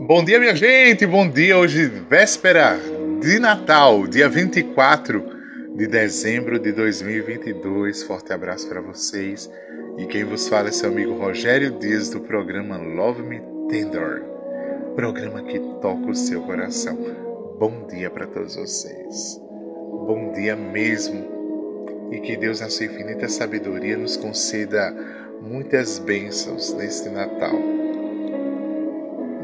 Bom 0.00 0.24
dia, 0.24 0.40
minha 0.40 0.56
gente! 0.56 1.06
Bom 1.06 1.28
dia! 1.28 1.56
Hoje, 1.56 1.86
véspera 1.86 2.76
de 3.20 3.38
Natal, 3.38 4.08
dia 4.08 4.28
24 4.28 5.24
de 5.76 5.86
dezembro 5.86 6.58
de 6.58 6.72
2022. 6.72 8.02
Forte 8.02 8.32
abraço 8.32 8.68
para 8.68 8.80
vocês. 8.80 9.48
E 9.96 10.04
quem 10.06 10.24
vos 10.24 10.48
fala 10.48 10.68
é 10.68 10.72
seu 10.72 10.90
amigo 10.90 11.14
Rogério 11.14 11.78
Dias 11.78 12.10
do 12.10 12.20
programa 12.20 12.76
Love 12.76 13.22
Me 13.22 13.40
Tender 13.68 14.24
programa 14.96 15.42
que 15.44 15.60
toca 15.80 16.10
o 16.10 16.14
seu 16.14 16.42
coração. 16.42 16.98
Bom 17.58 17.86
dia 17.86 18.10
para 18.10 18.26
todos 18.26 18.56
vocês. 18.56 19.40
Bom 20.06 20.32
dia 20.32 20.56
mesmo. 20.56 22.10
E 22.10 22.18
que 22.18 22.36
Deus, 22.36 22.60
na 22.60 22.68
sua 22.68 22.86
infinita 22.86 23.28
sabedoria, 23.28 23.96
nos 23.96 24.16
conceda 24.16 24.92
muitas 25.40 26.00
bênçãos 26.00 26.72
neste 26.74 27.08
Natal 27.08 27.73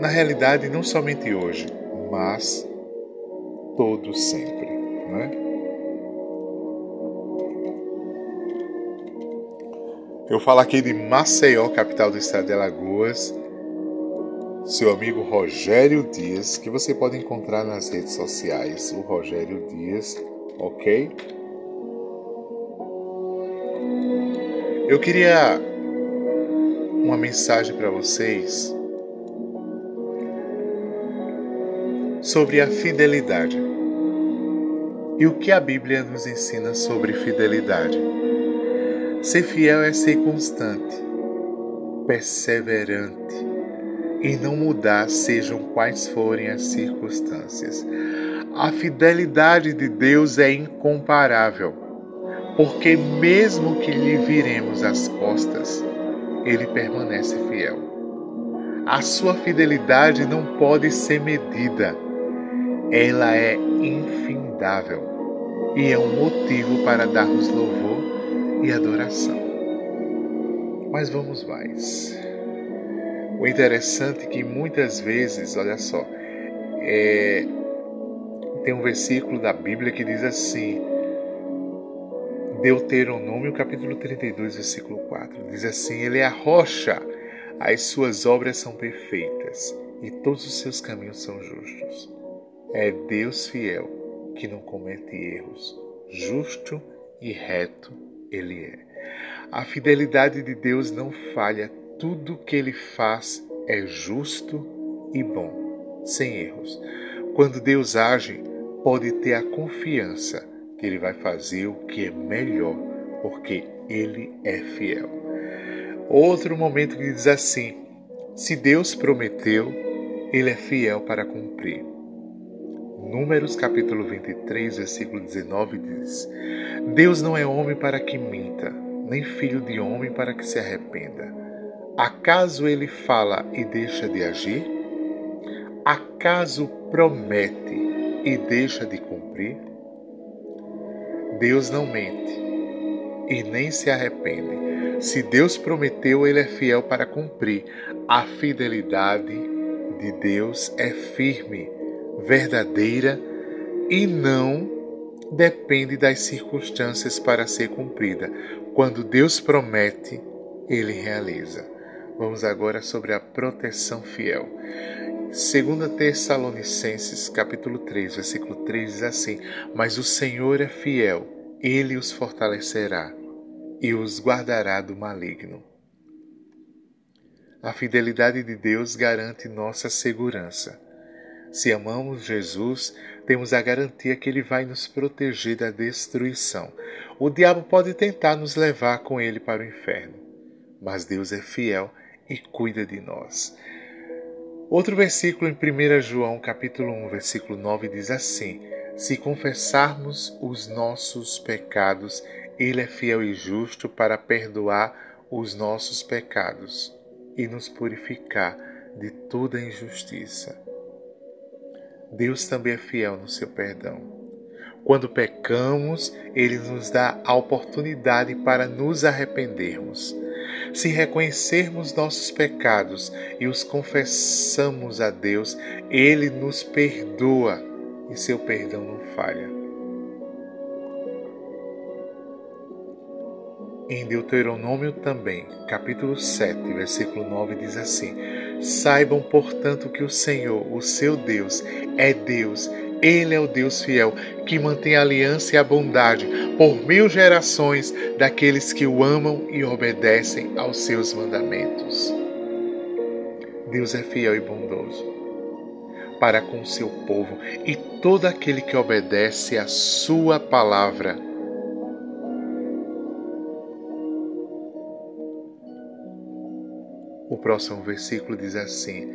na 0.01 0.09
realidade, 0.09 0.69
não 0.69 0.83
somente 0.83 1.33
hoje, 1.35 1.67
mas 2.11 2.67
todo 3.77 4.15
sempre, 4.15 4.67
né? 4.67 5.31
Eu 10.29 10.41
falo 10.41 10.61
aqui 10.61 10.81
de 10.81 10.95
Maceió, 10.95 11.69
capital 11.69 12.11
do 12.11 12.17
estado 12.17 12.47
de 12.47 12.53
Alagoas, 12.53 13.35
seu 14.65 14.91
amigo 14.91 15.23
Rogério 15.23 16.05
Dias, 16.05 16.57
que 16.57 16.71
você 16.71 16.95
pode 16.95 17.17
encontrar 17.17 17.65
nas 17.65 17.91
redes 17.91 18.12
sociais, 18.15 18.93
o 18.93 19.01
Rogério 19.01 19.67
Dias, 19.69 20.17
ok? 20.59 21.11
Eu 24.89 24.98
queria 24.98 25.61
uma 27.03 27.17
mensagem 27.17 27.77
para 27.77 27.91
vocês 27.91 28.75
sobre 32.31 32.61
a 32.61 32.69
fidelidade. 32.69 33.61
E 35.19 35.27
o 35.27 35.34
que 35.34 35.50
a 35.50 35.59
Bíblia 35.59 36.05
nos 36.05 36.28
ensina 36.28 36.75
sobre 36.75 37.12
fidelidade? 37.12 37.98
Ser 39.20 39.42
fiel 39.42 39.83
é 39.83 39.92
ser 39.92 40.17
constante, 40.19 40.97
perseverante 42.06 43.34
e 44.23 44.36
não 44.36 44.55
mudar, 44.55 45.11
sejam 45.11 45.58
quais 45.75 46.06
forem 46.06 46.48
as 46.51 46.62
circunstâncias. 46.62 47.84
A 48.55 48.70
fidelidade 48.70 49.73
de 49.73 49.89
Deus 49.89 50.39
é 50.39 50.53
incomparável, 50.53 51.75
porque 52.56 52.97
mesmo 52.97 53.81
que 53.81 53.91
lhe 53.91 54.19
viremos 54.19 54.84
as 54.84 55.08
costas, 55.08 55.84
ele 56.45 56.69
permanece 56.69 57.36
fiel. 57.48 58.84
A 58.86 59.03
sua 59.03 59.34
fidelidade 59.34 60.25
não 60.25 60.56
pode 60.58 60.92
ser 60.92 61.20
medida 61.20 61.92
ela 62.91 63.36
é 63.36 63.55
infindável 63.55 65.02
e 65.77 65.92
é 65.92 65.98
um 65.98 66.08
motivo 66.08 66.84
para 66.84 67.06
darmos 67.06 67.48
louvor 67.48 68.64
e 68.64 68.72
adoração. 68.72 69.38
Mas 70.91 71.08
vamos 71.08 71.44
mais. 71.44 72.18
O 73.38 73.46
interessante 73.46 74.24
é 74.24 74.27
que 74.27 74.42
muitas 74.42 75.00
vezes, 75.00 75.56
olha 75.56 75.78
só, 75.78 76.05
é, 76.80 77.46
tem 78.64 78.74
um 78.74 78.83
versículo 78.83 79.38
da 79.38 79.52
Bíblia 79.52 79.92
que 79.92 80.05
diz 80.05 80.22
assim, 80.24 80.83
Deuteronômio 82.61 83.52
capítulo 83.52 83.96
32, 83.96 84.56
versículo 84.56 84.98
4, 85.08 85.44
diz 85.50 85.64
assim: 85.64 86.02
Ele 86.02 86.18
é 86.18 86.27
a 86.27 86.28
rocha, 86.28 87.00
as 87.58 87.83
suas 87.83 88.27
obras 88.27 88.58
são 88.58 88.72
perfeitas 88.72 89.74
e 90.02 90.11
todos 90.11 90.44
os 90.44 90.61
seus 90.61 90.80
caminhos 90.80 91.22
são 91.22 91.41
justos. 91.42 92.20
É 92.73 92.93
Deus 92.93 93.49
fiel, 93.49 94.33
que 94.37 94.47
não 94.47 94.61
comete 94.61 95.17
erros, 95.17 95.77
justo 96.08 96.81
e 97.20 97.33
reto 97.33 97.92
Ele 98.31 98.64
é. 98.64 98.79
A 99.51 99.64
fidelidade 99.64 100.41
de 100.41 100.55
Deus 100.55 100.92
não 100.92 101.11
falha, 101.35 101.69
tudo 101.98 102.39
que 102.39 102.55
Ele 102.55 102.73
faz 102.73 103.45
é 103.67 103.85
justo 103.86 104.64
e 105.13 105.23
bom, 105.23 106.03
sem 106.05 106.36
erros. 106.36 106.80
Quando 107.35 107.61
Deus 107.61 107.97
age, 107.97 108.41
pode 108.85 109.11
ter 109.14 109.35
a 109.35 109.42
confiança 109.42 110.48
que 110.79 110.86
Ele 110.86 110.98
vai 110.98 111.14
fazer 111.14 111.67
o 111.67 111.75
que 111.86 112.07
é 112.07 112.11
melhor, 112.13 112.77
porque 113.20 113.64
Ele 113.89 114.33
é 114.45 114.59
fiel. 114.59 115.11
Outro 116.09 116.57
momento 116.57 116.97
que 116.97 117.13
diz 117.13 117.27
assim: 117.27 117.85
se 118.36 118.55
Deus 118.55 118.95
prometeu, 118.95 119.73
Ele 120.33 120.51
é 120.51 120.57
fiel 120.57 121.01
para 121.01 121.25
cumprir. 121.25 121.85
Números 123.11 123.57
capítulo 123.57 124.05
23, 124.05 124.77
versículo 124.77 125.21
19 125.21 125.79
diz: 125.79 126.31
Deus 126.95 127.21
não 127.21 127.37
é 127.37 127.45
homem 127.45 127.75
para 127.75 127.98
que 127.98 128.17
minta, 128.17 128.71
nem 128.71 129.25
filho 129.25 129.61
de 129.61 129.81
homem 129.81 130.12
para 130.12 130.32
que 130.32 130.47
se 130.47 130.61
arrependa. 130.61 131.35
Acaso 131.97 132.69
ele 132.69 132.87
fala 132.87 133.44
e 133.53 133.65
deixa 133.65 134.09
de 134.09 134.23
agir? 134.23 134.65
Acaso 135.85 136.69
promete 136.93 137.75
e 138.25 138.38
deixa 138.38 138.87
de 138.87 138.99
cumprir? 138.99 139.56
Deus 141.41 141.69
não 141.69 141.87
mente 141.87 142.41
e 143.29 143.43
nem 143.43 143.73
se 143.73 143.91
arrepende. 143.91 145.03
Se 145.05 145.21
Deus 145.21 145.59
prometeu, 145.59 146.29
ele 146.29 146.38
é 146.38 146.44
fiel 146.44 146.85
para 146.85 147.05
cumprir. 147.05 147.65
A 148.06 148.23
fidelidade 148.23 149.35
de 149.99 150.12
Deus 150.12 150.73
é 150.79 150.91
firme 150.91 151.80
verdadeira 152.26 153.20
e 153.88 154.06
não 154.06 154.81
depende 155.32 155.97
das 155.97 156.20
circunstâncias 156.20 157.19
para 157.19 157.47
ser 157.47 157.69
cumprida. 157.69 158.31
Quando 158.75 159.05
Deus 159.05 159.41
promete, 159.41 160.20
ele 160.69 160.93
realiza. 160.93 161.67
Vamos 162.19 162.44
agora 162.44 162.82
sobre 162.82 163.12
a 163.12 163.20
proteção 163.20 164.03
fiel. 164.03 164.49
2 165.31 165.93
Tessalonicenses, 165.97 167.29
capítulo 167.29 167.79
3, 167.81 168.17
versículo 168.17 168.56
3 168.64 168.93
diz 168.93 169.03
assim: 169.03 169.41
Mas 169.75 169.97
o 169.97 170.03
Senhor 170.03 170.61
é 170.61 170.69
fiel, 170.69 171.26
ele 171.61 171.97
os 171.97 172.11
fortalecerá 172.11 173.14
e 173.81 173.94
os 173.94 174.20
guardará 174.20 174.81
do 174.81 174.97
maligno. 174.97 175.62
A 177.62 177.73
fidelidade 177.73 178.43
de 178.43 178.56
Deus 178.56 178.97
garante 178.97 179.49
nossa 179.49 179.88
segurança. 179.88 180.81
Se 181.52 181.72
amamos 181.72 182.25
Jesus, 182.25 182.96
temos 183.26 183.52
a 183.52 183.61
garantia 183.61 184.14
que 184.14 184.31
ele 184.31 184.40
vai 184.43 184.64
nos 184.64 184.87
proteger 184.87 185.56
da 185.56 185.70
destruição. 185.70 186.72
O 187.19 187.28
diabo 187.28 187.62
pode 187.62 187.93
tentar 187.93 188.37
nos 188.37 188.55
levar 188.55 188.99
com 188.99 189.20
ele 189.20 189.40
para 189.40 189.62
o 189.62 189.66
inferno, 189.66 190.14
mas 190.81 191.05
Deus 191.05 191.32
é 191.32 191.43
fiel 191.43 191.93
e 192.28 192.38
cuida 192.38 192.87
de 192.87 193.00
nós. 193.00 193.56
Outro 194.70 194.94
versículo 194.94 195.50
em 195.50 195.55
1 195.55 196.00
João, 196.00 196.38
capítulo 196.38 196.93
1, 197.06 197.08
versículo 197.08 197.58
9 197.58 197.88
diz 197.88 198.12
assim: 198.12 198.62
Se 198.96 199.17
confessarmos 199.17 200.38
os 200.40 200.69
nossos 200.69 201.40
pecados, 201.40 202.22
ele 202.56 202.81
é 202.81 202.87
fiel 202.87 203.25
e 203.25 203.34
justo 203.34 203.88
para 203.88 204.17
perdoar 204.17 205.26
os 205.28 205.56
nossos 205.56 206.00
pecados 206.00 206.96
e 207.37 207.49
nos 207.49 207.69
purificar 207.69 208.56
de 208.96 209.11
toda 209.11 209.61
injustiça. 209.61 210.69
Deus 212.12 212.47
também 212.47 212.75
é 212.75 212.79
fiel 212.79 213.17
no 213.17 213.29
seu 213.29 213.49
perdão. 213.49 214.00
Quando 214.85 215.09
pecamos, 215.09 216.15
Ele 216.35 216.59
nos 216.59 216.91
dá 216.91 217.21
a 217.25 217.35
oportunidade 217.35 218.35
para 218.35 218.67
nos 218.67 219.05
arrependermos. 219.05 220.17
Se 220.73 220.88
reconhecermos 220.88 221.94
nossos 221.94 222.31
pecados 222.31 223.12
e 223.39 223.47
os 223.47 223.62
confessamos 223.62 225.01
a 225.01 225.11
Deus, 225.11 225.57
Ele 225.91 226.31
nos 226.31 226.62
perdoa 226.62 227.62
e 228.11 228.17
seu 228.17 228.39
perdão 228.39 228.83
não 228.83 229.01
falha. 229.15 229.60
Em 233.91 234.07
Deuteronômio 234.07 234.93
também, 234.93 235.47
capítulo 235.67 236.17
7, 236.17 236.63
versículo 236.75 237.29
9, 237.29 237.57
diz 237.57 237.77
assim: 237.77 238.15
Saibam, 238.63 239.21
portanto, 239.21 239.89
que 239.89 240.05
o 240.05 240.09
Senhor, 240.09 240.65
o 240.73 240.81
seu 240.81 241.17
Deus, 241.17 241.61
é 241.99 242.15
Deus. 242.15 242.71
Ele 243.03 243.35
é 243.35 243.41
o 243.41 243.49
Deus 243.49 243.83
fiel, 243.83 244.15
que 244.47 244.61
mantém 244.61 244.95
a 244.95 245.01
aliança 245.01 245.57
e 245.57 245.59
a 245.59 245.65
bondade 245.65 246.25
por 246.57 246.87
mil 246.87 247.09
gerações 247.09 247.93
daqueles 248.17 248.73
que 248.73 248.87
o 248.87 249.03
amam 249.03 249.49
e 249.51 249.65
obedecem 249.65 250.53
aos 250.57 250.79
seus 250.85 251.13
mandamentos. 251.13 252.15
Deus 253.73 253.93
é 253.97 254.05
fiel 254.05 254.37
e 254.37 254.41
bondoso 254.41 255.19
para 256.21 256.41
com 256.41 256.65
seu 256.65 256.89
povo 257.09 257.39
e 257.65 257.75
todo 257.75 258.27
aquele 258.27 258.61
que 258.61 258.77
obedece 258.77 259.59
à 259.59 259.67
sua 259.67 260.39
palavra 260.39 261.30
próximo 267.41 267.83
versículo 267.83 268.37
diz 268.37 268.55
assim: 268.55 269.09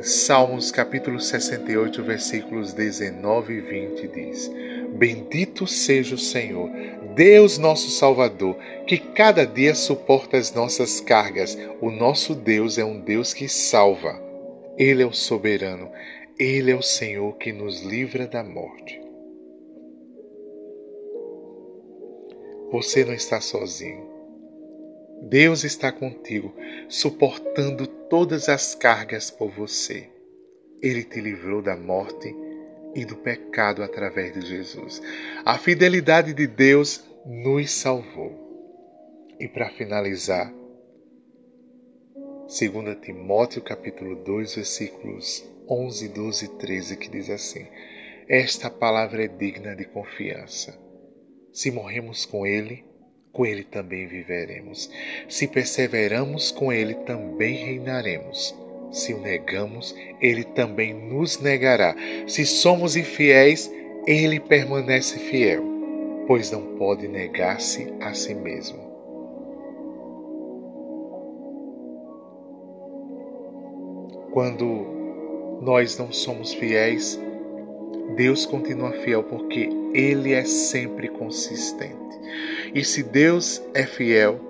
Salmos 0.00 0.70
capítulo 0.70 1.18
68, 1.18 2.02
versículos 2.02 2.72
19 2.72 3.54
e 3.54 3.60
20 3.60 4.08
diz: 4.08 4.50
Bendito 4.94 5.66
seja 5.66 6.14
o 6.14 6.18
Senhor, 6.18 6.70
Deus 7.14 7.58
nosso 7.58 7.90
Salvador, 7.90 8.56
que 8.86 8.98
cada 8.98 9.46
dia 9.46 9.74
suporta 9.74 10.36
as 10.36 10.52
nossas 10.52 11.00
cargas. 11.00 11.56
O 11.80 11.90
nosso 11.90 12.34
Deus 12.34 12.78
é 12.78 12.84
um 12.84 13.00
Deus 13.00 13.32
que 13.32 13.48
salva. 13.48 14.20
Ele 14.76 15.02
é 15.02 15.06
o 15.06 15.12
soberano, 15.12 15.90
ele 16.38 16.70
é 16.70 16.76
o 16.76 16.82
Senhor 16.82 17.36
que 17.38 17.52
nos 17.52 17.82
livra 17.82 18.26
da 18.26 18.44
morte. 18.44 19.00
Você 22.70 23.04
não 23.04 23.14
está 23.14 23.40
sozinho. 23.40 24.15
Deus 25.22 25.64
está 25.64 25.90
contigo, 25.90 26.54
suportando 26.88 27.86
todas 27.86 28.48
as 28.48 28.74
cargas 28.74 29.30
por 29.30 29.50
você. 29.50 30.08
Ele 30.80 31.02
te 31.02 31.20
livrou 31.20 31.62
da 31.62 31.76
morte 31.76 32.34
e 32.94 33.04
do 33.04 33.16
pecado 33.16 33.82
através 33.82 34.34
de 34.34 34.40
Jesus. 34.46 35.02
A 35.44 35.58
fidelidade 35.58 36.32
de 36.32 36.46
Deus 36.46 37.04
nos 37.24 37.70
salvou. 37.70 38.44
E 39.38 39.48
para 39.48 39.70
finalizar, 39.70 40.52
2 42.46 42.96
Timóteo 43.02 43.60
capítulo 43.60 44.16
2, 44.16 44.54
versículos 44.54 45.44
11, 45.68 46.08
12 46.08 46.44
e 46.44 46.48
13, 46.48 46.96
que 46.96 47.10
diz 47.10 47.28
assim: 47.28 47.66
Esta 48.28 48.70
palavra 48.70 49.24
é 49.24 49.28
digna 49.28 49.74
de 49.74 49.84
confiança. 49.84 50.78
Se 51.52 51.70
morremos 51.70 52.24
com 52.24 52.46
ele, 52.46 52.84
com 53.36 53.44
ele 53.44 53.64
também 53.64 54.06
viveremos. 54.06 54.90
Se 55.28 55.46
perseveramos 55.46 56.50
com 56.50 56.72
ele, 56.72 56.94
também 56.94 57.54
reinaremos. 57.54 58.56
Se 58.90 59.12
o 59.12 59.20
negamos, 59.20 59.94
ele 60.22 60.42
também 60.42 60.94
nos 60.94 61.38
negará. 61.38 61.94
Se 62.26 62.46
somos 62.46 62.96
infiéis, 62.96 63.70
ele 64.06 64.40
permanece 64.40 65.18
fiel, 65.18 65.62
pois 66.26 66.50
não 66.50 66.76
pode 66.78 67.06
negar-se 67.06 67.92
a 68.00 68.14
si 68.14 68.34
mesmo. 68.34 68.78
Quando 74.32 75.60
nós 75.60 75.98
não 75.98 76.10
somos 76.10 76.54
fiéis, 76.54 77.20
Deus 78.16 78.46
continua 78.46 78.92
fiel 78.92 79.22
porque 79.22 79.68
Ele 79.92 80.32
é 80.32 80.44
sempre 80.44 81.08
consistente. 81.08 81.96
E 82.74 82.84
se 82.84 83.02
Deus 83.02 83.62
é 83.74 83.84
fiel, 83.84 84.40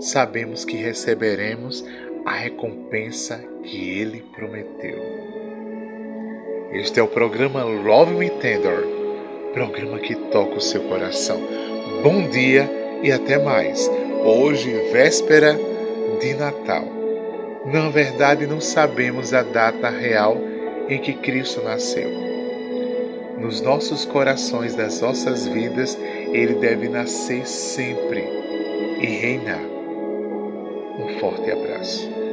sabemos 0.00 0.64
que 0.64 0.76
receberemos 0.76 1.84
a 2.24 2.32
recompensa 2.32 3.42
que 3.62 3.98
ele 4.00 4.24
prometeu. 4.34 4.98
Este 6.72 6.98
é 6.98 7.02
o 7.02 7.08
programa 7.08 7.62
Love 7.62 8.14
Me 8.14 8.28
Tender, 8.28 8.84
programa 9.52 9.98
que 9.98 10.14
toca 10.14 10.56
o 10.56 10.60
seu 10.60 10.82
coração. 10.82 11.40
Bom 12.02 12.28
dia 12.28 12.68
e 13.02 13.12
até 13.12 13.38
mais. 13.38 13.88
Hoje, 14.24 14.70
véspera 14.92 15.56
de 16.20 16.34
Natal. 16.34 16.84
Na 17.64 17.88
verdade, 17.90 18.46
não 18.46 18.60
sabemos 18.60 19.32
a 19.32 19.42
data 19.42 19.88
real 19.88 20.36
em 20.88 20.98
que 20.98 21.14
Cristo 21.14 21.62
nasceu. 21.62 22.25
Nos 23.38 23.60
nossos 23.60 24.04
corações, 24.04 24.74
das 24.74 25.00
nossas 25.00 25.46
vidas, 25.46 25.96
ele 26.32 26.54
deve 26.54 26.88
nascer 26.88 27.46
sempre 27.46 28.24
e 29.00 29.06
reinar. 29.06 29.60
Um 30.98 31.18
forte 31.20 31.50
abraço. 31.50 32.25